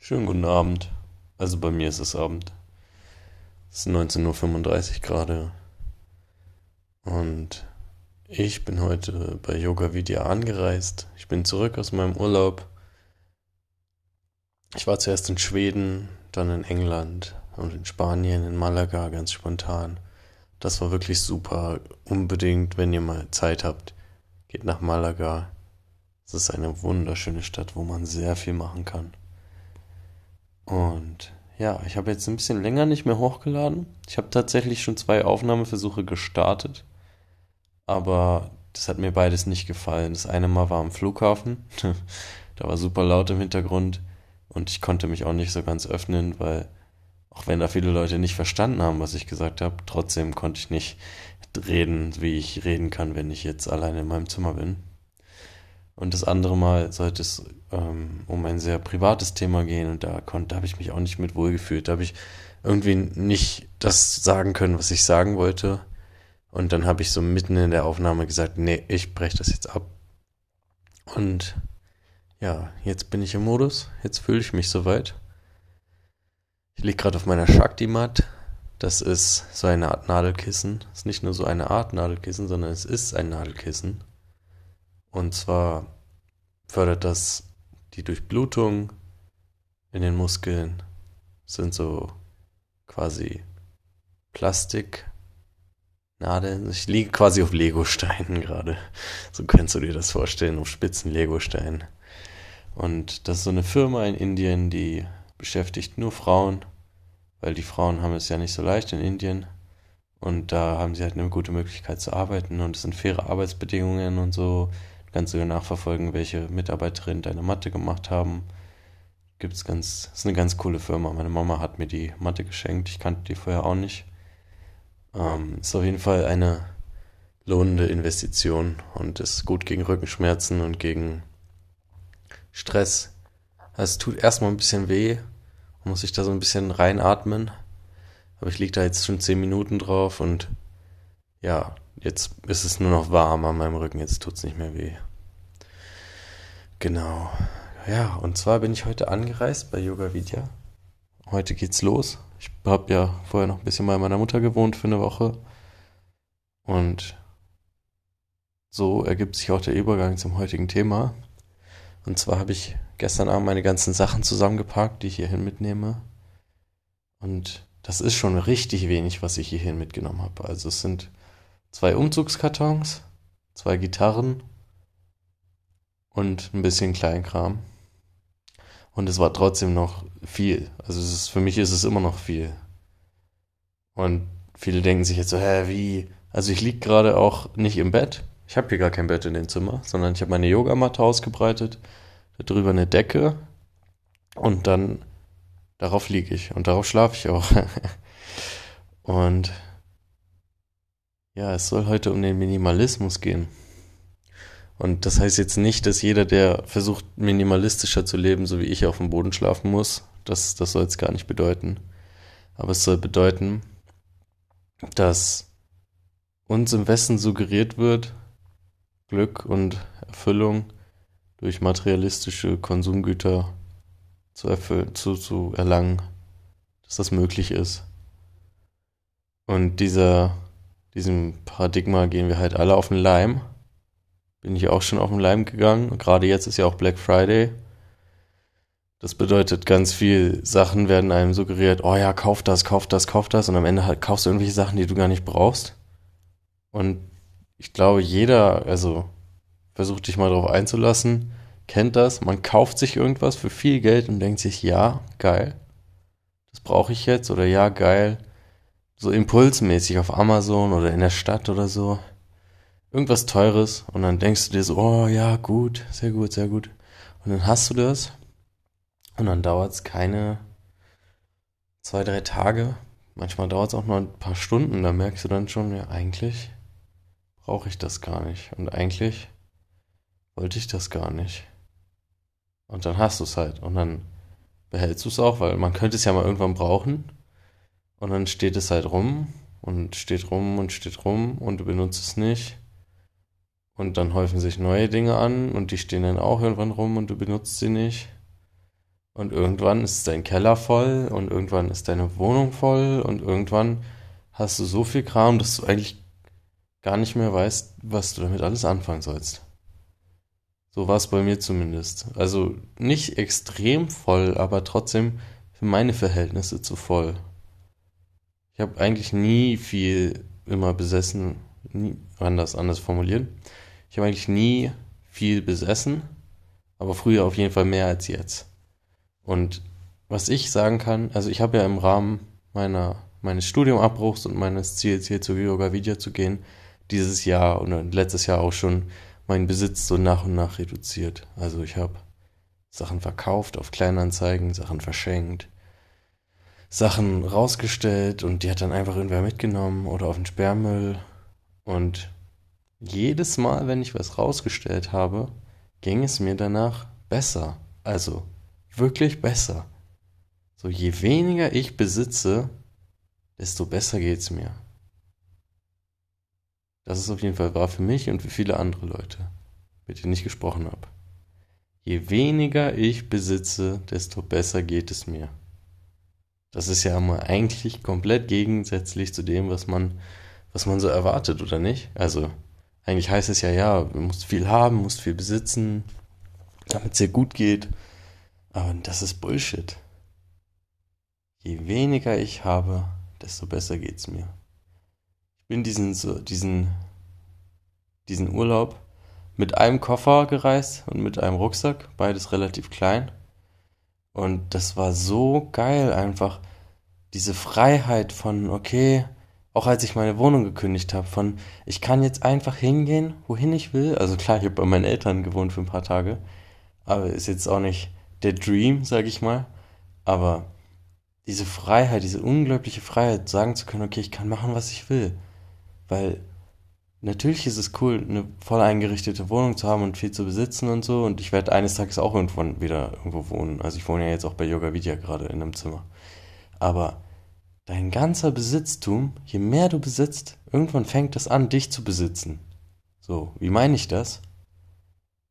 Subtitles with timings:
[0.00, 0.90] Schönen guten Abend.
[1.38, 2.52] Also bei mir ist es Abend.
[3.70, 5.52] Es ist 19.35 Uhr gerade.
[7.04, 7.66] Und
[8.28, 11.08] ich bin heute bei Yoga Vidya angereist.
[11.16, 12.64] Ich bin zurück aus meinem Urlaub.
[14.76, 19.98] Ich war zuerst in Schweden, dann in England und in Spanien, in Malaga, ganz spontan.
[20.60, 21.80] Das war wirklich super.
[22.04, 23.94] Unbedingt, wenn ihr mal Zeit habt,
[24.46, 25.50] geht nach Malaga.
[26.24, 29.12] Es ist eine wunderschöne Stadt, wo man sehr viel machen kann.
[30.68, 33.86] Und ja, ich habe jetzt ein bisschen länger nicht mehr hochgeladen.
[34.06, 36.84] Ich habe tatsächlich schon zwei Aufnahmeversuche gestartet,
[37.86, 40.12] aber das hat mir beides nicht gefallen.
[40.12, 41.64] Das eine Mal war am Flughafen,
[42.56, 44.02] da war super laut im Hintergrund
[44.50, 46.68] und ich konnte mich auch nicht so ganz öffnen, weil
[47.30, 50.68] auch wenn da viele Leute nicht verstanden haben, was ich gesagt habe, trotzdem konnte ich
[50.68, 50.98] nicht
[51.66, 54.76] reden, wie ich reden kann, wenn ich jetzt alleine in meinem Zimmer bin.
[55.98, 60.20] Und das andere Mal sollte es ähm, um ein sehr privates Thema gehen und da
[60.20, 61.88] konnte, da habe ich mich auch nicht mit wohlgefühlt.
[61.88, 62.14] Da habe ich
[62.62, 65.80] irgendwie nicht das sagen können, was ich sagen wollte.
[66.52, 69.74] Und dann habe ich so mitten in der Aufnahme gesagt, nee, ich breche das jetzt
[69.74, 69.90] ab.
[71.16, 71.56] Und
[72.38, 75.16] ja, jetzt bin ich im Modus, jetzt fühle ich mich soweit.
[76.76, 78.22] Ich liege gerade auf meiner Shakti-Mat.
[78.78, 80.84] Das ist so eine Art Nadelkissen.
[80.92, 84.04] Es ist nicht nur so eine Art Nadelkissen, sondern es ist ein Nadelkissen.
[85.10, 85.86] Und zwar
[86.66, 87.44] fördert das
[87.94, 88.92] die Durchblutung
[89.92, 90.82] in den Muskeln.
[91.46, 92.12] Sind so
[92.86, 93.42] quasi
[94.32, 96.70] Plastiknadeln.
[96.70, 98.76] Ich liege quasi auf Legosteinen gerade.
[99.32, 101.84] So kannst du dir das vorstellen, auf spitzen Legosteinen.
[102.74, 105.06] Und das ist so eine Firma in Indien, die
[105.38, 106.64] beschäftigt nur Frauen,
[107.40, 109.46] weil die Frauen haben es ja nicht so leicht in Indien.
[110.20, 114.18] Und da haben sie halt eine gute Möglichkeit zu arbeiten und es sind faire Arbeitsbedingungen
[114.18, 114.70] und so
[115.18, 118.44] kannst du nachverfolgen, welche Mitarbeiterinnen deine Matte gemacht haben.
[119.40, 121.12] Gibt's ganz, ist eine ganz coole Firma.
[121.12, 122.88] Meine Mama hat mir die Matte geschenkt.
[122.88, 124.04] Ich kannte die vorher auch nicht.
[125.16, 126.66] Ähm, ist auf jeden Fall eine
[127.46, 131.24] lohnende Investition und ist gut gegen Rückenschmerzen und gegen
[132.52, 133.12] Stress.
[133.72, 135.16] Also es tut erstmal ein bisschen weh.
[135.82, 137.50] Man muss sich da so ein bisschen reinatmen.
[138.40, 140.48] Aber ich liege da jetzt schon zehn Minuten drauf und
[141.40, 144.74] ja, Jetzt ist es nur noch warm an meinem Rücken, jetzt tut es nicht mehr
[144.74, 144.92] weh.
[146.80, 147.28] Genau.
[147.88, 150.48] Ja, und zwar bin ich heute angereist bei Yoga Vidya.
[151.28, 152.18] Heute geht's los.
[152.38, 155.36] Ich habe ja vorher noch ein bisschen bei meiner Mutter gewohnt für eine Woche.
[156.62, 157.16] Und
[158.70, 161.14] so ergibt sich auch der Übergang zum heutigen Thema.
[162.06, 166.00] Und zwar habe ich gestern Abend meine ganzen Sachen zusammengepackt, die ich hierhin mitnehme.
[167.18, 170.44] Und das ist schon richtig wenig, was ich hierhin mitgenommen habe.
[170.44, 171.10] Also es sind
[171.72, 173.02] zwei Umzugskartons,
[173.54, 174.44] zwei Gitarren
[176.10, 177.58] und ein bisschen Kleinkram.
[178.92, 180.70] Und es war trotzdem noch viel.
[180.84, 182.52] Also ist, für mich ist es immer noch viel.
[183.94, 186.08] Und viele denken sich jetzt so, hä, wie?
[186.30, 188.24] Also ich liege gerade auch nicht im Bett.
[188.48, 191.78] Ich habe hier gar kein Bett in dem Zimmer, sondern ich habe meine Yogamatte ausgebreitet,
[192.44, 193.36] darüber eine Decke
[194.34, 195.04] und dann
[195.78, 197.44] darauf liege ich und darauf schlafe ich auch.
[199.02, 199.52] und
[201.34, 203.48] ja, es soll heute um den Minimalismus gehen.
[204.78, 208.86] Und das heißt jetzt nicht, dass jeder, der versucht, minimalistischer zu leben, so wie ich
[208.86, 210.04] auf dem Boden schlafen muss.
[210.24, 211.78] Das, das soll es gar nicht bedeuten.
[212.54, 213.62] Aber es soll bedeuten,
[214.94, 215.50] dass
[216.46, 218.14] uns im Westen suggeriert wird,
[219.08, 220.72] Glück und Erfüllung
[221.38, 223.52] durch materialistische Konsumgüter
[224.34, 224.48] zu,
[224.94, 226.00] zu, zu erlangen,
[226.84, 227.84] dass das möglich ist.
[229.46, 230.36] Und dieser
[230.94, 233.40] diesem Paradigma gehen wir halt alle auf den Leim.
[234.48, 235.98] Bin ich auch schon auf den Leim gegangen.
[235.98, 237.50] Gerade jetzt ist ja auch Black Friday.
[238.98, 243.28] Das bedeutet, ganz viel Sachen werden einem suggeriert, oh ja, kauf das, kauf das, kauf
[243.28, 243.50] das.
[243.50, 245.74] Und am Ende halt kaufst du irgendwelche Sachen, die du gar nicht brauchst.
[246.70, 246.98] Und
[247.58, 249.04] ich glaube, jeder, also
[249.74, 251.30] versucht dich mal darauf einzulassen,
[251.66, 252.22] kennt das.
[252.22, 255.56] Man kauft sich irgendwas für viel Geld und denkt sich, ja, geil.
[256.52, 257.30] Das brauche ich jetzt.
[257.30, 258.16] Oder ja, geil
[258.98, 261.98] so impulsmäßig auf Amazon oder in der Stadt oder so.
[262.90, 266.70] Irgendwas Teures und dann denkst du dir so, oh ja, gut, sehr gut, sehr gut.
[267.24, 268.12] Und dann hast du das
[269.16, 270.38] und dann dauert es keine
[271.82, 272.76] zwei, drei Tage.
[273.14, 274.82] Manchmal dauert es auch nur ein paar Stunden.
[274.82, 276.50] Da merkst du dann schon, ja, eigentlich
[277.44, 278.52] brauche ich das gar nicht.
[278.56, 279.28] Und eigentlich
[280.34, 281.44] wollte ich das gar nicht.
[282.68, 283.60] Und dann hast du es halt.
[283.62, 284.02] Und dann
[284.70, 287.10] behältst du es auch, weil man könnte es ja mal irgendwann brauchen.
[287.98, 292.02] Und dann steht es halt rum und steht rum und steht rum und du benutzt
[292.02, 292.56] es nicht.
[293.78, 297.08] Und dann häufen sich neue Dinge an und die stehen dann auch irgendwann rum und
[297.08, 298.08] du benutzt sie nicht.
[299.14, 303.84] Und irgendwann ist dein Keller voll und irgendwann ist deine Wohnung voll und irgendwann
[304.32, 306.04] hast du so viel Kram, dass du eigentlich
[306.82, 309.42] gar nicht mehr weißt, was du damit alles anfangen sollst.
[310.70, 312.06] So war es bei mir zumindest.
[312.16, 315.20] Also nicht extrem voll, aber trotzdem
[315.52, 317.14] für meine Verhältnisse zu voll.
[318.54, 321.36] Ich habe eigentlich nie viel immer besessen,
[321.72, 323.28] nie, anders, anders formulieren.
[323.90, 324.70] Ich habe eigentlich nie
[325.04, 326.02] viel besessen,
[326.78, 328.46] aber früher auf jeden Fall mehr als jetzt.
[329.24, 329.62] Und
[330.08, 332.20] was ich sagen kann, also ich habe ja im Rahmen
[332.52, 336.38] meiner, meines Studiumabbruchs und meines Ziels hier zu Yoga Video zu gehen,
[336.90, 338.84] dieses Jahr und letztes Jahr auch schon
[339.26, 341.26] meinen Besitz so nach und nach reduziert.
[341.36, 341.96] Also ich habe
[342.70, 345.48] Sachen verkauft auf Kleinanzeigen, Sachen verschenkt,
[346.70, 350.98] Sachen rausgestellt und die hat dann einfach irgendwer mitgenommen oder auf den Sperrmüll.
[351.64, 352.10] Und
[352.80, 355.32] jedes Mal, wenn ich was rausgestellt habe,
[355.80, 357.58] ging es mir danach besser.
[357.82, 358.26] Also
[358.74, 359.66] wirklich besser.
[360.56, 362.50] So je weniger ich besitze,
[363.38, 364.50] desto besser geht's mir.
[366.84, 369.30] Das ist auf jeden Fall wahr für mich und für viele andere Leute,
[369.86, 370.88] mit denen ich gesprochen habe.
[371.84, 375.28] Je weniger ich besitze, desto besser geht es mir.
[376.50, 380.00] Das ist ja mal eigentlich komplett gegensätzlich zu dem, was man,
[380.52, 381.90] was man so erwartet, oder nicht?
[381.94, 382.30] Also,
[382.88, 385.84] eigentlich heißt es ja, ja, du musst viel haben, musst viel besitzen,
[386.68, 387.68] damit es dir gut geht.
[388.52, 389.76] Aber das ist Bullshit.
[391.44, 392.84] Je weniger ich habe,
[393.22, 394.28] desto besser geht's mir
[395.48, 395.94] bin diesen,
[396.24, 396.68] diesen,
[398.08, 398.76] diesen Urlaub
[399.36, 403.10] mit einem Koffer gereist und mit einem Rucksack, beides relativ klein.
[404.12, 406.40] Und das war so geil, einfach
[407.14, 409.06] diese Freiheit von, okay,
[409.58, 413.74] auch als ich meine Wohnung gekündigt habe, von, ich kann jetzt einfach hingehen, wohin ich
[413.74, 413.96] will.
[413.96, 416.18] Also klar, ich habe bei meinen Eltern gewohnt für ein paar Tage,
[416.84, 417.90] aber ist jetzt auch nicht
[418.22, 419.46] der Dream, sag ich mal.
[420.04, 420.44] Aber
[421.26, 425.18] diese Freiheit, diese unglaubliche Freiheit, sagen zu können, okay, ich kann machen, was ich will.
[425.88, 426.20] Weil
[427.00, 430.84] natürlich ist es cool, eine voll eingerichtete Wohnung zu haben und viel zu besitzen und
[430.84, 431.04] so.
[431.04, 433.60] Und ich werde eines Tages auch irgendwann wieder irgendwo wohnen.
[433.60, 435.84] Also ich wohne ja jetzt auch bei Yoga Vidya gerade in einem Zimmer.
[436.60, 437.02] Aber
[437.68, 442.40] dein ganzer Besitztum, je mehr du besitzt, irgendwann fängt das an, dich zu besitzen.
[442.98, 444.22] So, wie meine ich das?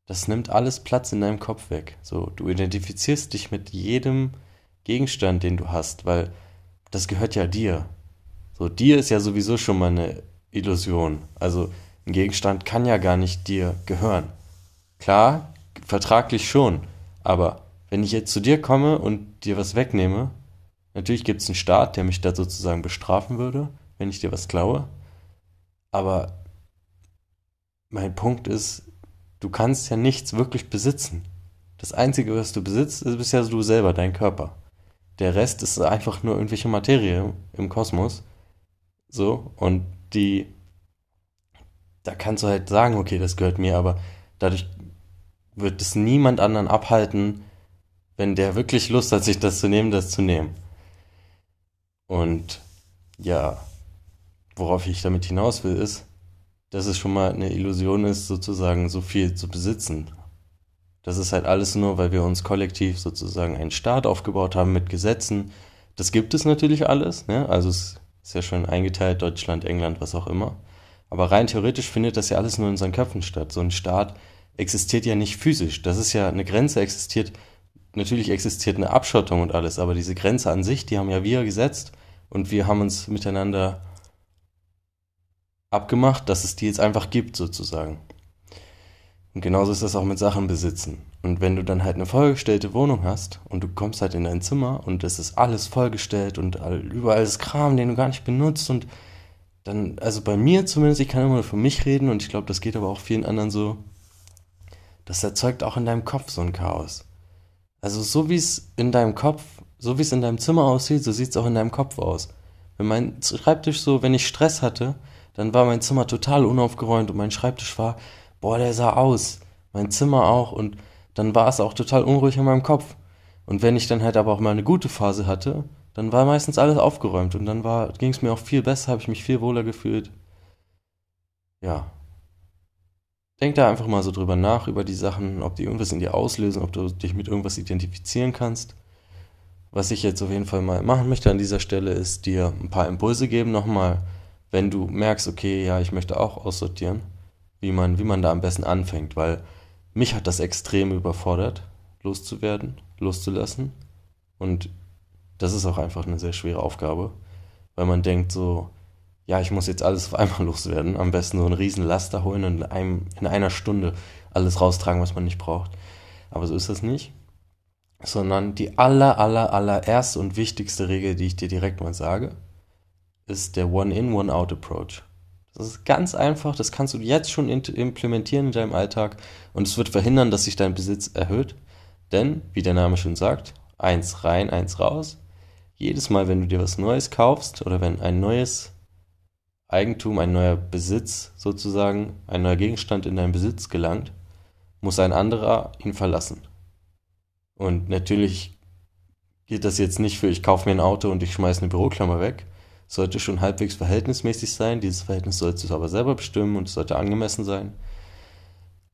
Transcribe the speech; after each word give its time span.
Das 0.05 0.27
nimmt 0.27 0.51
alles 0.51 0.81
Platz 0.81 1.11
in 1.11 1.21
deinem 1.21 1.39
Kopf 1.39 1.71
weg. 1.71 1.97
So, 2.03 2.31
du 2.35 2.47
identifizierst 2.47 3.33
dich 3.33 3.49
mit 3.49 3.71
jedem 3.71 4.31
Gegenstand, 4.83 5.41
den 5.41 5.57
du 5.57 5.69
hast, 5.69 6.05
weil 6.05 6.31
das 6.91 7.07
gehört 7.07 7.33
ja 7.33 7.47
dir. 7.47 7.87
So, 8.53 8.69
dir 8.69 8.99
ist 8.99 9.09
ja 9.09 9.19
sowieso 9.19 9.57
schon 9.57 9.79
mal 9.79 9.89
eine 9.89 10.21
Illusion. 10.51 11.23
Also 11.39 11.71
ein 12.05 12.13
Gegenstand 12.13 12.65
kann 12.65 12.85
ja 12.85 12.97
gar 12.97 13.17
nicht 13.17 13.47
dir 13.47 13.73
gehören. 13.87 14.25
Klar, 14.99 15.53
vertraglich 15.85 16.47
schon, 16.47 16.81
aber 17.23 17.63
wenn 17.89 18.03
ich 18.03 18.11
jetzt 18.11 18.31
zu 18.31 18.41
dir 18.41 18.61
komme 18.61 18.99
und 18.99 19.43
dir 19.43 19.57
was 19.57 19.73
wegnehme, 19.73 20.29
natürlich 20.97 21.23
gibt 21.23 21.41
es 21.41 21.47
einen 21.47 21.55
Staat, 21.55 21.95
der 21.95 22.03
mich 22.03 22.21
da 22.21 22.35
sozusagen 22.35 22.81
bestrafen 22.81 23.37
würde, 23.37 23.69
wenn 23.99 24.09
ich 24.09 24.19
dir 24.19 24.31
was 24.31 24.47
klaue, 24.47 24.87
aber 25.91 26.43
mein 27.89 28.15
Punkt 28.15 28.47
ist, 28.47 28.81
du 29.39 29.49
kannst 29.49 29.89
ja 29.89 29.95
nichts 29.95 30.33
wirklich 30.33 30.69
besitzen. 30.69 31.23
Das 31.77 31.93
Einzige, 31.93 32.35
was 32.35 32.51
du 32.51 32.63
besitzt, 32.63 33.03
ist 33.03 33.17
bisher 33.17 33.43
du 33.43 33.61
selber, 33.61 33.93
dein 33.93 34.11
Körper. 34.11 34.57
Der 35.19 35.35
Rest 35.35 35.61
ist 35.61 35.79
einfach 35.79 36.23
nur 36.23 36.35
irgendwelche 36.35 36.67
Materie 36.67 37.31
im 37.53 37.69
Kosmos. 37.69 38.23
So, 39.07 39.51
und 39.55 39.85
die, 40.13 40.47
da 42.03 42.15
kannst 42.15 42.43
du 42.43 42.47
halt 42.47 42.69
sagen, 42.69 42.95
okay, 42.95 43.19
das 43.19 43.37
gehört 43.37 43.59
mir, 43.59 43.77
aber 43.77 43.99
dadurch 44.39 44.67
wird 45.55 45.79
es 45.79 45.93
niemand 45.93 46.39
anderen 46.39 46.67
abhalten, 46.67 47.43
wenn 48.15 48.35
der 48.35 48.55
wirklich 48.55 48.89
Lust 48.89 49.11
hat, 49.11 49.23
sich 49.23 49.37
das 49.37 49.59
zu 49.59 49.69
nehmen, 49.69 49.91
das 49.91 50.09
zu 50.09 50.23
nehmen. 50.23 50.55
Und 52.07 52.61
ja, 53.17 53.57
worauf 54.55 54.87
ich 54.87 55.01
damit 55.01 55.25
hinaus 55.25 55.63
will, 55.63 55.75
ist, 55.75 56.05
dass 56.69 56.85
es 56.85 56.97
schon 56.97 57.13
mal 57.13 57.31
eine 57.31 57.51
Illusion 57.51 58.05
ist, 58.05 58.27
sozusagen 58.27 58.89
so 58.89 59.01
viel 59.01 59.35
zu 59.35 59.47
besitzen. 59.47 60.11
Das 61.03 61.17
ist 61.17 61.31
halt 61.31 61.45
alles 61.45 61.75
nur, 61.75 61.97
weil 61.97 62.11
wir 62.11 62.23
uns 62.23 62.43
kollektiv 62.43 62.99
sozusagen 62.99 63.55
einen 63.55 63.71
Staat 63.71 64.05
aufgebaut 64.05 64.55
haben 64.55 64.73
mit 64.73 64.89
Gesetzen. 64.89 65.51
Das 65.95 66.11
gibt 66.11 66.33
es 66.33 66.43
natürlich 66.43 66.89
alles, 66.89 67.27
ne? 67.27 67.47
Also 67.47 67.69
es 67.69 67.99
ist 68.23 68.33
ja 68.33 68.41
schon 68.41 68.65
eingeteilt, 68.65 69.21
Deutschland, 69.21 69.63
England, 69.63 70.01
was 70.01 70.15
auch 70.15 70.27
immer. 70.27 70.57
Aber 71.09 71.31
rein 71.31 71.47
theoretisch 71.47 71.89
findet 71.89 72.17
das 72.17 72.29
ja 72.29 72.37
alles 72.37 72.57
nur 72.57 72.67
in 72.67 72.73
unseren 72.73 72.91
Köpfen 72.91 73.21
statt. 73.21 73.53
So 73.53 73.61
ein 73.61 73.71
Staat 73.71 74.15
existiert 74.57 75.05
ja 75.05 75.15
nicht 75.15 75.37
physisch. 75.37 75.81
Das 75.81 75.97
ist 75.97 76.11
ja 76.11 76.27
eine 76.27 76.43
Grenze 76.43 76.81
existiert. 76.81 77.31
Natürlich 77.97 78.29
existiert 78.29 78.75
eine 78.75 78.91
Abschottung 78.91 79.41
und 79.41 79.55
alles, 79.55 79.79
aber 79.79 79.95
diese 79.95 80.13
Grenze 80.13 80.51
an 80.51 80.63
sich, 80.63 80.85
die 80.85 80.99
haben 80.99 81.09
ja 81.09 81.23
wir 81.23 81.43
gesetzt 81.43 81.93
und 82.29 82.51
wir 82.51 82.67
haben 82.67 82.81
uns 82.81 83.07
miteinander 83.07 83.81
abgemacht, 85.71 86.29
dass 86.29 86.43
es 86.43 86.55
die 86.55 86.67
jetzt 86.67 86.79
einfach 86.79 87.09
gibt, 87.09 87.35
sozusagen. 87.35 87.97
Und 89.33 89.41
genauso 89.41 89.71
ist 89.71 89.81
das 89.81 89.95
auch 89.95 90.03
mit 90.03 90.19
Sachen 90.19 90.45
besitzen. 90.45 90.99
Und 91.23 91.41
wenn 91.41 91.55
du 91.55 91.63
dann 91.63 91.83
halt 91.83 91.95
eine 91.95 92.05
vollgestellte 92.05 92.71
Wohnung 92.75 93.03
hast 93.03 93.39
und 93.45 93.63
du 93.63 93.67
kommst 93.67 94.03
halt 94.03 94.13
in 94.13 94.25
dein 94.25 94.41
Zimmer 94.41 94.85
und 94.85 95.03
es 95.03 95.17
ist 95.17 95.35
alles 95.35 95.65
vollgestellt 95.65 96.37
und 96.37 96.59
überall 96.93 97.23
ist 97.23 97.39
Kram, 97.39 97.77
den 97.77 97.89
du 97.89 97.95
gar 97.95 98.09
nicht 98.09 98.25
benutzt 98.25 98.69
und 98.69 98.85
dann, 99.63 99.97
also 99.97 100.21
bei 100.21 100.37
mir 100.37 100.67
zumindest, 100.67 101.01
ich 101.01 101.07
kann 101.07 101.23
immer 101.23 101.33
nur 101.33 101.43
für 101.43 101.55
mich 101.55 101.87
reden 101.87 102.09
und 102.09 102.21
ich 102.21 102.29
glaube, 102.29 102.45
das 102.45 102.61
geht 102.61 102.75
aber 102.75 102.89
auch 102.89 102.99
vielen 102.99 103.25
anderen 103.25 103.49
so, 103.49 103.79
das 105.05 105.23
erzeugt 105.23 105.63
auch 105.63 105.77
in 105.77 105.87
deinem 105.87 106.05
Kopf 106.05 106.29
so 106.29 106.41
ein 106.41 106.53
Chaos. 106.53 107.03
Also 107.81 108.01
so 108.01 108.29
wie 108.29 108.35
es 108.35 108.71
in 108.75 108.91
deinem 108.91 109.15
Kopf, 109.15 109.43
so 109.77 109.97
wie 109.97 110.01
es 110.01 110.11
in 110.11 110.21
deinem 110.21 110.37
Zimmer 110.37 110.63
aussieht, 110.63 111.03
so 111.03 111.11
sieht 111.11 111.29
es 111.29 111.37
auch 111.37 111.45
in 111.45 111.55
deinem 111.55 111.71
Kopf 111.71 111.99
aus. 111.99 112.29
Wenn 112.77 112.87
mein 112.87 113.21
Schreibtisch 113.21 113.81
so, 113.81 114.01
wenn 114.01 114.13
ich 114.13 114.27
Stress 114.27 114.61
hatte, 114.61 114.95
dann 115.33 115.53
war 115.53 115.65
mein 115.65 115.81
Zimmer 115.81 116.07
total 116.07 116.45
unaufgeräumt 116.45 117.11
und 117.11 117.17
mein 117.17 117.31
Schreibtisch 117.31 117.77
war 117.77 117.97
boah, 118.41 118.57
der 118.57 118.73
sah 118.73 118.93
aus. 118.93 119.39
Mein 119.73 119.91
Zimmer 119.91 120.25
auch 120.25 120.51
und 120.51 120.77
dann 121.13 121.35
war 121.35 121.47
es 121.47 121.59
auch 121.59 121.73
total 121.73 122.03
unruhig 122.03 122.37
in 122.37 122.45
meinem 122.45 122.63
Kopf. 122.63 122.95
Und 123.45 123.61
wenn 123.61 123.75
ich 123.75 123.87
dann 123.87 124.03
halt 124.03 124.17
aber 124.17 124.33
auch 124.33 124.39
mal 124.39 124.51
eine 124.51 124.63
gute 124.63 124.89
Phase 124.89 125.25
hatte, 125.25 125.63
dann 125.93 126.11
war 126.11 126.25
meistens 126.25 126.57
alles 126.57 126.77
aufgeräumt 126.77 127.35
und 127.35 127.45
dann 127.45 127.63
ging 127.97 128.11
es 128.11 128.21
mir 128.21 128.31
auch 128.31 128.39
viel 128.39 128.61
besser, 128.61 128.91
habe 128.91 129.01
ich 129.01 129.07
mich 129.07 129.23
viel 129.23 129.41
wohler 129.41 129.63
gefühlt. 129.63 130.11
Ja. 131.61 131.91
Denk 133.39 133.55
da 133.55 133.69
einfach 133.69 133.87
mal 133.87 134.03
so 134.03 134.11
drüber 134.11 134.35
nach, 134.35 134.67
über 134.67 134.83
die 134.83 134.93
Sachen, 134.93 135.43
ob 135.43 135.55
die 135.55 135.63
irgendwas 135.63 135.91
in 135.91 135.99
dir 135.99 136.13
auslösen, 136.13 136.61
ob 136.61 136.73
du 136.73 136.89
dich 136.89 137.13
mit 137.13 137.27
irgendwas 137.27 137.57
identifizieren 137.57 138.33
kannst. 138.33 138.75
Was 139.71 139.91
ich 139.91 140.01
jetzt 140.01 140.21
auf 140.21 140.31
jeden 140.31 140.45
Fall 140.45 140.61
mal 140.61 140.81
machen 140.81 141.07
möchte 141.09 141.29
an 141.29 141.37
dieser 141.37 141.59
Stelle, 141.59 141.91
ist 141.91 142.25
dir 142.25 142.53
ein 142.59 142.69
paar 142.69 142.87
Impulse 142.87 143.27
geben 143.27 143.51
nochmal, 143.51 144.01
wenn 144.49 144.71
du 144.71 144.87
merkst, 144.87 145.27
okay, 145.27 145.65
ja, 145.65 145.79
ich 145.79 145.91
möchte 145.91 146.19
auch 146.19 146.45
aussortieren 146.45 147.01
wie 147.59 147.71
man, 147.71 147.97
wie 147.97 148.03
man 148.03 148.21
da 148.21 148.31
am 148.31 148.41
besten 148.41 148.63
anfängt, 148.63 149.15
weil 149.15 149.43
mich 149.93 150.13
hat 150.13 150.27
das 150.27 150.39
extrem 150.39 150.91
überfordert, 150.91 151.63
loszuwerden. 152.03 152.79
loszulassen. 152.99 153.73
Und 154.37 154.69
das 155.37 155.53
ist 155.53 155.65
auch 155.65 155.77
einfach 155.77 156.05
eine 156.05 156.19
sehr 156.19 156.33
schwere 156.33 156.61
Aufgabe, 156.61 157.11
weil 157.75 157.85
man 157.85 158.03
denkt 158.03 158.31
so, 158.31 158.69
ja, 159.27 159.41
ich 159.41 159.51
muss 159.51 159.67
jetzt 159.67 159.83
alles 159.83 160.07
auf 160.07 160.15
einmal 160.15 160.43
loswerden. 160.45 160.97
Am 160.97 161.11
besten 161.11 161.37
so 161.37 161.45
einen 161.45 161.53
riesen 161.53 161.85
Laster 161.85 162.23
holen 162.23 162.45
und 162.45 162.57
in, 162.57 162.63
einem, 162.63 163.05
in 163.19 163.27
einer 163.27 163.49
Stunde 163.49 163.93
alles 164.31 164.59
raustragen, 164.59 165.01
was 165.01 165.13
man 165.13 165.25
nicht 165.25 165.37
braucht. 165.37 165.71
Aber 166.31 166.47
so 166.47 166.55
ist 166.55 166.69
das 166.69 166.81
nicht. 166.81 167.11
Sondern 168.01 168.55
die 168.55 168.77
aller, 168.77 169.19
aller, 169.19 169.53
allererste 169.53 170.19
und 170.19 170.37
wichtigste 170.37 170.87
Regel, 170.87 171.15
die 171.15 171.27
ich 171.27 171.35
dir 171.35 171.47
direkt 171.47 171.81
mal 171.81 171.93
sage, 171.93 172.35
ist 173.27 173.57
der 173.57 173.69
One-in, 173.69 174.13
One-out-Approach. 174.13 175.03
Das 175.53 175.67
ist 175.67 175.85
ganz 175.85 176.13
einfach, 176.13 176.55
das 176.55 176.71
kannst 176.71 176.93
du 176.93 176.99
jetzt 176.99 177.31
schon 177.31 177.49
implementieren 177.49 178.47
in 178.47 178.51
deinem 178.51 178.73
Alltag 178.73 179.17
und 179.53 179.67
es 179.67 179.77
wird 179.77 179.89
verhindern, 179.89 180.29
dass 180.29 180.43
sich 180.43 180.55
dein 180.55 180.75
Besitz 180.75 181.07
erhöht. 181.07 181.55
Denn, 182.11 182.43
wie 182.53 182.61
der 182.61 182.75
Name 182.75 182.95
schon 182.95 183.15
sagt, 183.15 183.55
eins 183.77 184.23
rein, 184.23 184.51
eins 184.51 184.79
raus. 184.79 185.17
Jedes 185.75 186.09
Mal, 186.09 186.27
wenn 186.27 186.41
du 186.41 186.47
dir 186.47 186.61
was 186.61 186.77
Neues 186.77 187.09
kaufst 187.09 187.65
oder 187.65 187.81
wenn 187.81 187.99
ein 187.99 188.19
neues 188.19 188.71
Eigentum, 189.69 190.19
ein 190.19 190.31
neuer 190.31 190.55
Besitz 190.55 191.33
sozusagen, 191.35 192.15
ein 192.27 192.41
neuer 192.41 192.55
Gegenstand 192.55 193.05
in 193.05 193.15
deinen 193.15 193.33
Besitz 193.33 193.69
gelangt, 193.69 194.13
muss 194.81 194.99
ein 194.99 195.11
anderer 195.11 195.73
ihn 195.83 195.93
verlassen. 195.93 196.41
Und 197.55 197.89
natürlich 197.89 198.57
geht 199.45 199.65
das 199.65 199.77
jetzt 199.77 199.99
nicht 199.99 200.19
für, 200.19 200.27
ich 200.27 200.43
kaufe 200.43 200.69
mir 200.69 200.75
ein 200.75 200.79
Auto 200.79 201.11
und 201.11 201.23
ich 201.23 201.33
schmeiße 201.33 201.61
eine 201.61 201.69
Büroklammer 201.69 202.19
weg. 202.19 202.45
Sollte 202.87 203.19
schon 203.19 203.41
halbwegs 203.41 203.75
verhältnismäßig 203.75 204.53
sein. 204.53 204.79
Dieses 204.79 205.01
Verhältnis 205.01 205.39
sollst 205.39 205.67
du 205.67 205.73
aber 205.73 205.89
selber 205.89 206.15
bestimmen 206.15 206.55
und 206.55 206.69
es 206.69 206.73
sollte 206.75 206.95
angemessen 206.95 207.43
sein. 207.43 207.73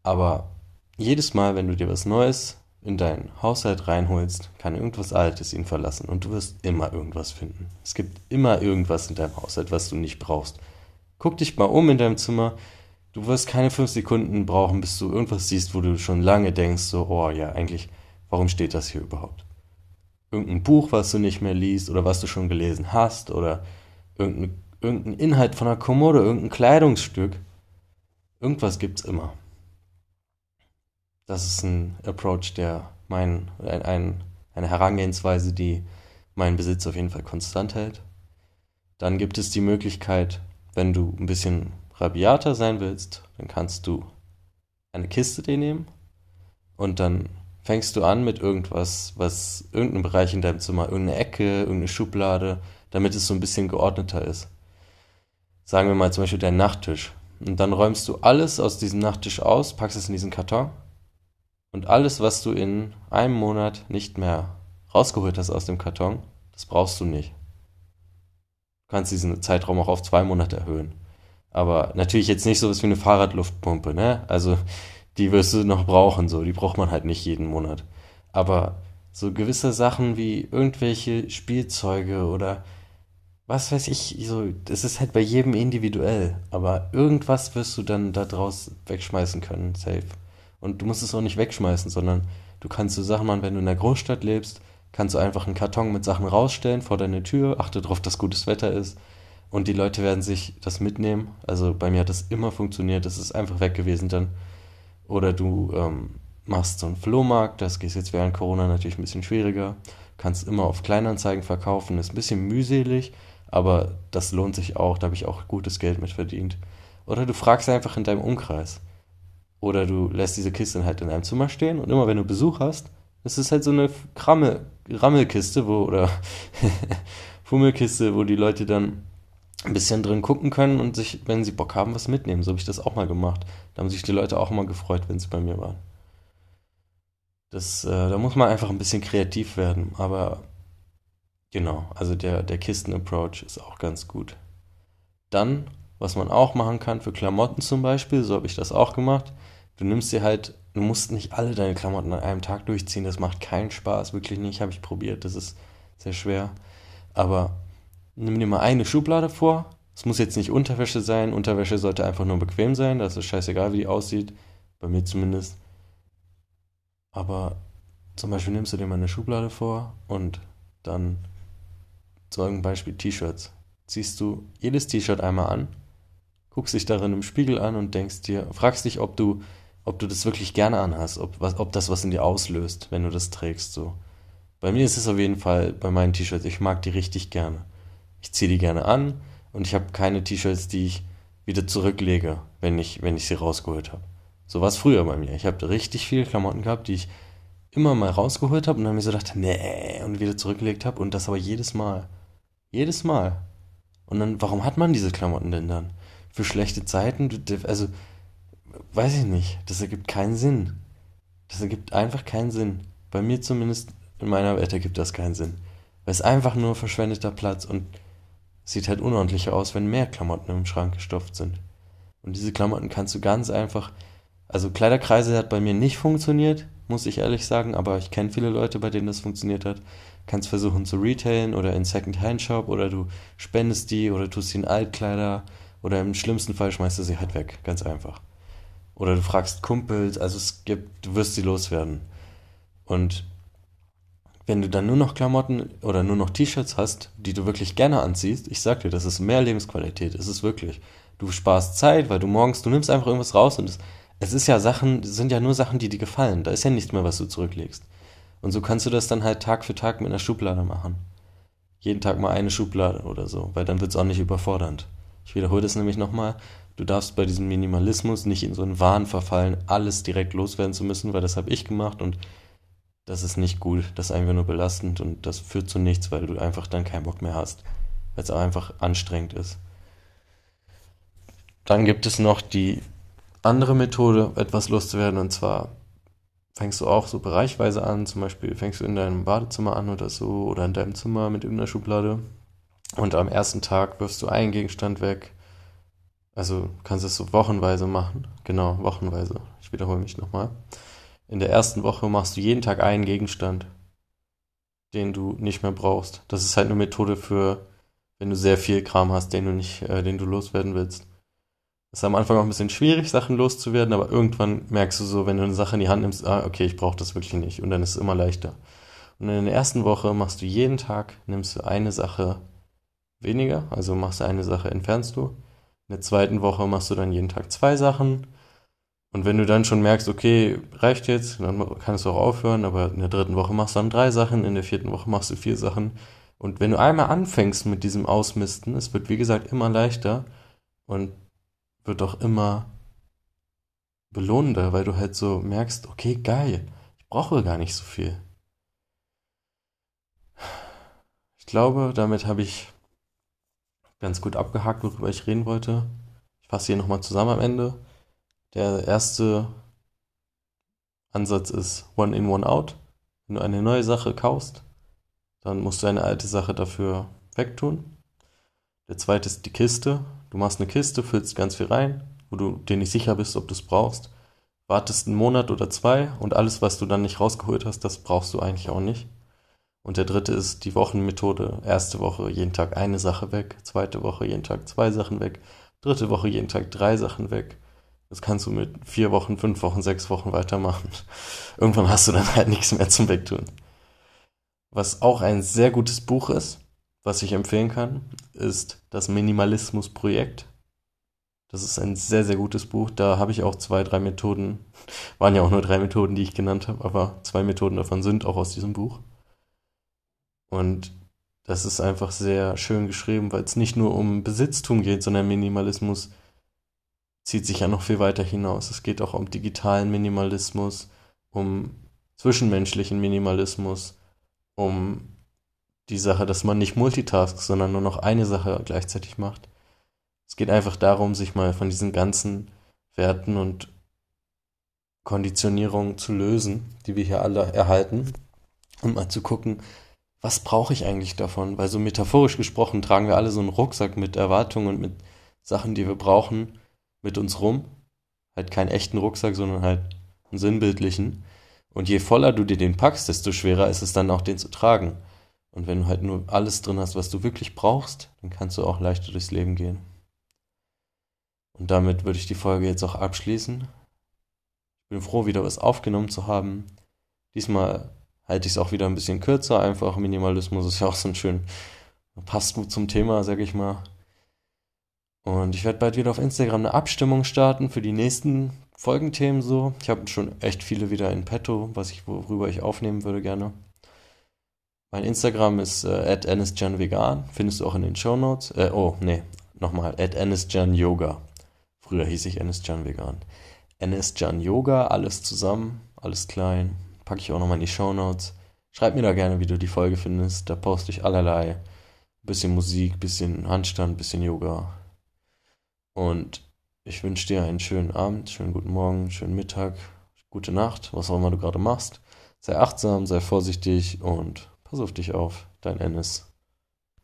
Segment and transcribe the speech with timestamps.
[0.02, 0.50] Aber
[0.98, 5.66] jedes Mal, wenn du dir was Neues in deinen Haushalt reinholst, kann irgendwas Altes ihn
[5.66, 7.68] verlassen und du wirst immer irgendwas finden.
[7.84, 10.60] Es gibt immer irgendwas in deinem Haushalt, was du nicht brauchst.
[11.18, 12.56] Guck dich mal um in deinem Zimmer.
[13.14, 16.84] Du wirst keine fünf Sekunden brauchen, bis du irgendwas siehst, wo du schon lange denkst,
[16.84, 17.90] so, oh ja, eigentlich,
[18.30, 19.46] warum steht das hier überhaupt?
[20.32, 23.64] Irgendein Buch, was du nicht mehr liest oder was du schon gelesen hast oder
[24.18, 27.38] irgendein, irgendein Inhalt von einer Kommode, irgendein Kleidungsstück.
[28.42, 29.34] Irgendwas gibt's immer.
[31.26, 34.22] Das ist ein Approach, der mein, ein,
[34.54, 35.84] eine Herangehensweise, die
[36.36, 38.02] meinen Besitz auf jeden Fall konstant hält.
[38.98, 40.42] Dann gibt es die Möglichkeit,
[40.74, 44.04] wenn du ein bisschen rabiater sein willst, dann kannst du
[44.92, 45.88] eine Kiste dir nehmen
[46.76, 47.30] und dann
[47.62, 52.60] fängst du an mit irgendwas, was irgendein Bereich in deinem Zimmer, irgendeine Ecke, irgendeine Schublade,
[52.90, 54.50] damit es so ein bisschen geordneter ist.
[55.64, 57.14] Sagen wir mal zum Beispiel deinen Nachttisch.
[57.40, 60.70] Und dann räumst du alles aus diesem Nachttisch aus, packst es in diesen Karton
[61.74, 64.56] und alles, was du in einem Monat nicht mehr
[64.94, 66.20] rausgeholt hast aus dem Karton,
[66.54, 67.34] das brauchst du nicht.
[68.88, 70.94] Du kannst diesen Zeitraum auch auf zwei Monate erhöhen.
[71.50, 74.24] Aber natürlich jetzt nicht so was wie eine Fahrradluftpumpe, ne?
[74.28, 74.58] Also
[75.18, 76.44] die wirst du noch brauchen, so.
[76.44, 77.84] Die braucht man halt nicht jeden Monat.
[78.32, 82.64] Aber so gewisse Sachen wie irgendwelche Spielzeuge oder
[83.46, 86.38] was weiß ich, so, das ist halt bei jedem individuell.
[86.52, 90.04] Aber irgendwas wirst du dann da draus wegschmeißen können, safe.
[90.64, 92.22] Und du musst es auch nicht wegschmeißen, sondern
[92.62, 94.62] du kannst so Sachen machen, wenn du in der Großstadt lebst,
[94.94, 98.48] kannst du einfach einen Karton mit Sachen rausstellen vor deine Tür, achte darauf, dass gutes
[98.48, 98.98] Wetter ist
[99.50, 101.36] und die Leute werden sich das mitnehmen.
[101.46, 104.30] Also bei mir hat das immer funktioniert, das ist einfach weg gewesen dann.
[105.10, 106.12] Oder du ähm,
[106.46, 109.76] machst so einen Flohmarkt, das geht jetzt während Corona natürlich ein bisschen schwieriger,
[110.16, 113.12] kannst immer auf Kleinanzeigen verkaufen, ist ein bisschen mühselig,
[113.52, 116.56] aber das lohnt sich auch, da habe ich auch gutes Geld mit verdient.
[117.06, 118.80] Oder du fragst einfach in deinem Umkreis.
[119.64, 122.60] Oder du lässt diese Kiste halt in einem Zimmer stehen und immer wenn du Besuch
[122.60, 122.92] hast,
[123.24, 126.10] ist es halt so eine Krammel, Rammelkiste, wo, oder
[127.46, 129.04] Fummelkiste, wo die Leute dann
[129.64, 132.44] ein bisschen drin gucken können und sich, wenn sie Bock haben, was mitnehmen.
[132.44, 133.46] So habe ich das auch mal gemacht.
[133.74, 135.78] Da haben sich die Leute auch immer gefreut, wenn sie bei mir waren.
[137.50, 140.42] Das, äh, da muss man einfach ein bisschen kreativ werden, aber
[141.52, 144.36] genau, also der, der Kisten-Approach ist auch ganz gut.
[145.30, 148.92] Dann, was man auch machen kann für Klamotten zum Beispiel, so habe ich das auch
[148.92, 149.32] gemacht,
[149.78, 153.20] du nimmst dir halt, du musst nicht alle deine Klamotten an einem Tag durchziehen, das
[153.20, 155.58] macht keinen Spaß, wirklich nicht, habe ich probiert, das ist
[155.98, 156.52] sehr schwer.
[157.14, 157.58] Aber
[158.16, 162.26] nimm dir mal eine Schublade vor, es muss jetzt nicht Unterwäsche sein, Unterwäsche sollte einfach
[162.26, 164.34] nur bequem sein, das ist scheißegal, wie die aussieht,
[164.80, 165.58] bei mir zumindest.
[167.12, 167.58] Aber
[168.16, 170.40] zum Beispiel nimmst du dir mal eine Schublade vor und
[170.82, 171.20] dann
[172.30, 173.54] zum Beispiel T-Shirts.
[173.86, 175.68] Ziehst du jedes T-Shirt einmal an,
[176.50, 179.42] guckst dich darin im Spiegel an und denkst dir, fragst dich, ob du
[179.86, 183.04] ob du das wirklich gerne anhast, ob, was, ob das was in dir auslöst, wenn
[183.04, 183.74] du das trägst.
[183.74, 183.94] So.
[184.60, 187.66] Bei mir ist es auf jeden Fall bei meinen T-Shirts, ich mag die richtig gerne.
[188.22, 189.22] Ich ziehe die gerne an
[189.52, 191.04] und ich habe keine T-Shirts, die ich
[191.46, 194.04] wieder zurücklege, wenn ich, wenn ich sie rausgeholt habe.
[194.48, 195.34] So war es früher bei mir.
[195.34, 197.10] Ich habe richtig viele Klamotten gehabt, die ich
[197.72, 201.14] immer mal rausgeholt habe und dann mir so gedacht, nee, und wieder zurückgelegt habe und
[201.14, 202.08] das aber jedes Mal.
[202.72, 203.42] Jedes Mal.
[204.06, 205.92] Und dann, warum hat man diese Klamotten denn dann?
[206.32, 207.30] Für schlechte Zeiten?
[207.64, 207.88] Also,
[208.94, 209.60] weiß ich nicht.
[209.68, 210.80] Das ergibt keinen Sinn.
[211.48, 212.82] Das ergibt einfach keinen Sinn.
[213.12, 213.90] Bei mir zumindest
[214.20, 215.56] in meiner Welt ergibt das keinen Sinn.
[216.06, 217.86] Weil es einfach nur verschwendeter Platz und
[218.66, 221.60] sieht halt unordentlicher aus, wenn mehr Klamotten im Schrank gestopft sind.
[222.24, 223.92] Und diese Klamotten kannst du ganz einfach.
[224.48, 228.50] Also Kleiderkreise hat bei mir nicht funktioniert, muss ich ehrlich sagen, aber ich kenne viele
[228.50, 229.82] Leute, bei denen das funktioniert hat.
[230.26, 234.66] Kannst versuchen zu retailen oder in Second-Hand-Shop oder du spendest die oder tust sie in
[234.66, 235.44] Altkleider
[235.82, 237.60] oder im schlimmsten Fall schmeißt du sie halt weg.
[237.64, 238.22] Ganz einfach.
[238.96, 242.02] Oder du fragst Kumpels, also es gibt, du wirst sie loswerden.
[242.86, 243.26] Und
[244.46, 248.02] wenn du dann nur noch Klamotten oder nur noch T-Shirts hast, die du wirklich gerne
[248.02, 250.16] anziehst, ich sag dir, das ist mehr Lebensqualität.
[250.16, 250.82] Es ist wirklich.
[251.18, 253.80] Du sparst Zeit, weil du morgens, du nimmst einfach irgendwas raus und es,
[254.20, 256.44] es ist ja Sachen, sind ja nur Sachen, die dir gefallen.
[256.44, 257.84] Da ist ja nichts mehr, was du zurücklegst.
[258.42, 260.96] Und so kannst du das dann halt Tag für Tag mit einer Schublade machen.
[261.80, 264.88] Jeden Tag mal eine Schublade oder so, weil dann wird es auch nicht überfordernd.
[265.26, 266.36] Ich wiederhole das nämlich nochmal.
[266.76, 270.84] Du darfst bei diesem Minimalismus nicht in so einen Wahn verfallen, alles direkt loswerden zu
[270.84, 272.18] müssen, weil das habe ich gemacht und
[273.06, 276.26] das ist nicht gut, das ist einfach nur belastend und das führt zu nichts, weil
[276.26, 277.64] du einfach dann keinen Bock mehr hast,
[278.16, 279.58] weil es auch einfach anstrengend ist.
[281.66, 282.82] Dann gibt es noch die
[283.42, 285.70] andere Methode, etwas loszuwerden und zwar
[286.56, 290.10] fängst du auch so bereichweise an, zum Beispiel fängst du in deinem Badezimmer an oder
[290.10, 292.20] so oder in deinem Zimmer mit irgendeiner Schublade
[292.96, 295.34] und am ersten Tag wirfst du einen Gegenstand weg.
[296.36, 298.28] Also kannst du es so wochenweise machen.
[298.44, 299.40] Genau, wochenweise.
[299.62, 300.50] Ich wiederhole mich nochmal.
[301.28, 303.66] In der ersten Woche machst du jeden Tag einen Gegenstand,
[304.94, 306.24] den du nicht mehr brauchst.
[306.28, 307.68] Das ist halt eine Methode für,
[308.20, 311.08] wenn du sehr viel Kram hast, den du nicht, äh, den du loswerden willst.
[311.92, 315.28] Es ist am Anfang auch ein bisschen schwierig, Sachen loszuwerden, aber irgendwann merkst du so,
[315.28, 317.62] wenn du eine Sache in die Hand nimmst, ah, okay, ich brauche das wirklich nicht.
[317.62, 318.56] Und dann ist es immer leichter.
[319.20, 322.42] Und in der ersten Woche machst du jeden Tag, nimmst du eine Sache
[323.24, 325.36] weniger, also machst du eine Sache, entfernst du.
[325.88, 328.28] In der zweiten Woche machst du dann jeden Tag zwei Sachen.
[329.14, 332.92] Und wenn du dann schon merkst, okay, reicht jetzt, dann kannst du auch aufhören, aber
[332.92, 335.36] in der dritten Woche machst du dann drei Sachen, in der vierten Woche machst du
[335.36, 335.92] vier Sachen.
[336.38, 340.26] Und wenn du einmal anfängst mit diesem Ausmisten, es wird wie gesagt immer leichter
[340.86, 341.14] und
[341.86, 342.66] wird auch immer
[344.12, 348.22] belohnender, weil du halt so merkst, okay, geil, ich brauche gar nicht so viel.
[351.38, 352.74] Ich glaube, damit habe ich
[354.04, 355.86] ganz gut abgehakt, worüber ich reden wollte.
[356.42, 357.74] Ich fasse hier nochmal zusammen am Ende.
[358.54, 359.48] Der erste
[361.12, 362.76] Ansatz ist One in, One out.
[363.26, 364.62] Wenn du eine neue Sache kaufst,
[365.40, 367.98] dann musst du eine alte Sache dafür wegtun.
[368.90, 370.04] Der zweite ist die Kiste.
[370.32, 373.48] Du machst eine Kiste, füllst ganz viel rein, wo du dir nicht sicher bist, ob
[373.48, 374.10] du es brauchst.
[374.68, 378.34] Wartest einen Monat oder zwei und alles, was du dann nicht rausgeholt hast, das brauchst
[378.34, 379.08] du eigentlich auch nicht.
[379.84, 381.62] Und der dritte ist die Wochenmethode.
[381.66, 385.42] Erste Woche jeden Tag eine Sache weg, zweite Woche jeden Tag zwei Sachen weg,
[385.82, 387.58] dritte Woche jeden Tag drei Sachen weg.
[388.10, 390.90] Das kannst du mit vier Wochen, fünf Wochen, sechs Wochen weitermachen.
[391.58, 393.46] Irgendwann hast du dann halt nichts mehr zum Wegtun.
[394.72, 396.60] Was auch ein sehr gutes Buch ist,
[397.04, 398.02] was ich empfehlen kann,
[398.34, 400.46] ist das Minimalismus-Projekt.
[401.50, 402.90] Das ist ein sehr, sehr gutes Buch.
[402.90, 404.60] Da habe ich auch zwei, drei Methoden.
[405.20, 408.26] Waren ja auch nur drei Methoden, die ich genannt habe, aber zwei Methoden davon sind
[408.26, 409.02] auch aus diesem Buch.
[410.54, 410.92] Und
[411.46, 416.12] das ist einfach sehr schön geschrieben, weil es nicht nur um Besitztum geht, sondern Minimalismus
[417.24, 418.70] zieht sich ja noch viel weiter hinaus.
[418.70, 420.92] Es geht auch um digitalen Minimalismus,
[421.32, 421.72] um
[422.18, 423.98] zwischenmenschlichen Minimalismus,
[424.54, 425.18] um
[425.90, 429.50] die Sache, dass man nicht multitaskt, sondern nur noch eine Sache gleichzeitig macht.
[430.28, 432.52] Es geht einfach darum, sich mal von diesen ganzen
[432.94, 433.74] Werten und
[435.04, 438.14] Konditionierungen zu lösen, die wir hier alle erhalten,
[438.84, 439.64] und mal zu gucken,
[440.24, 441.58] was brauche ich eigentlich davon?
[441.58, 444.94] Weil so metaphorisch gesprochen tragen wir alle so einen Rucksack mit Erwartungen und mit
[445.42, 446.60] Sachen, die wir brauchen,
[447.02, 447.66] mit uns rum.
[448.36, 449.98] Halt keinen echten Rucksack, sondern halt
[450.32, 451.26] einen sinnbildlichen.
[451.74, 454.48] Und je voller du dir den packst, desto schwerer ist es dann auch, den zu
[454.50, 454.98] tragen.
[455.52, 458.64] Und wenn du halt nur alles drin hast, was du wirklich brauchst, dann kannst du
[458.64, 459.80] auch leichter durchs Leben gehen.
[461.60, 463.62] Und damit würde ich die Folge jetzt auch abschließen.
[463.62, 466.66] Ich bin froh, wieder was aufgenommen zu haben.
[467.36, 467.92] Diesmal
[468.26, 469.60] halte ich es auch wieder ein bisschen kürzer.
[469.60, 471.42] Einfach Minimalismus ist ja auch so ein schön,
[472.26, 473.84] passt gut zum Thema, sag ich mal.
[475.26, 479.74] Und ich werde bald wieder auf Instagram eine Abstimmung starten für die nächsten Folgenthemen so.
[479.82, 483.54] Ich habe schon echt viele wieder in petto, was ich, worüber ich aufnehmen würde gerne.
[484.92, 488.52] Mein Instagram ist äh, @anisjanvegan, findest du auch in den Show Notes.
[488.52, 489.24] Äh, oh, nee,
[489.60, 491.22] nochmal, @anisjanyoga.
[491.80, 493.18] Früher hieß ich anisjanvegan.
[493.82, 498.34] anisjanyoga, alles zusammen, alles klein, Packe ich auch nochmal in die Show Notes.
[498.72, 500.50] Schreib mir da gerne, wie du die Folge findest.
[500.50, 501.58] Da poste ich allerlei.
[502.24, 504.74] Bisschen Musik, bisschen Handstand, bisschen Yoga.
[505.94, 506.42] Und
[506.84, 509.76] ich wünsche dir einen schönen Abend, schönen guten Morgen, schönen Mittag,
[510.30, 512.02] gute Nacht, was auch immer du gerade machst.
[512.40, 515.48] Sei achtsam, sei vorsichtig und pass auf dich auf.
[515.62, 516.33] Dein Ennis.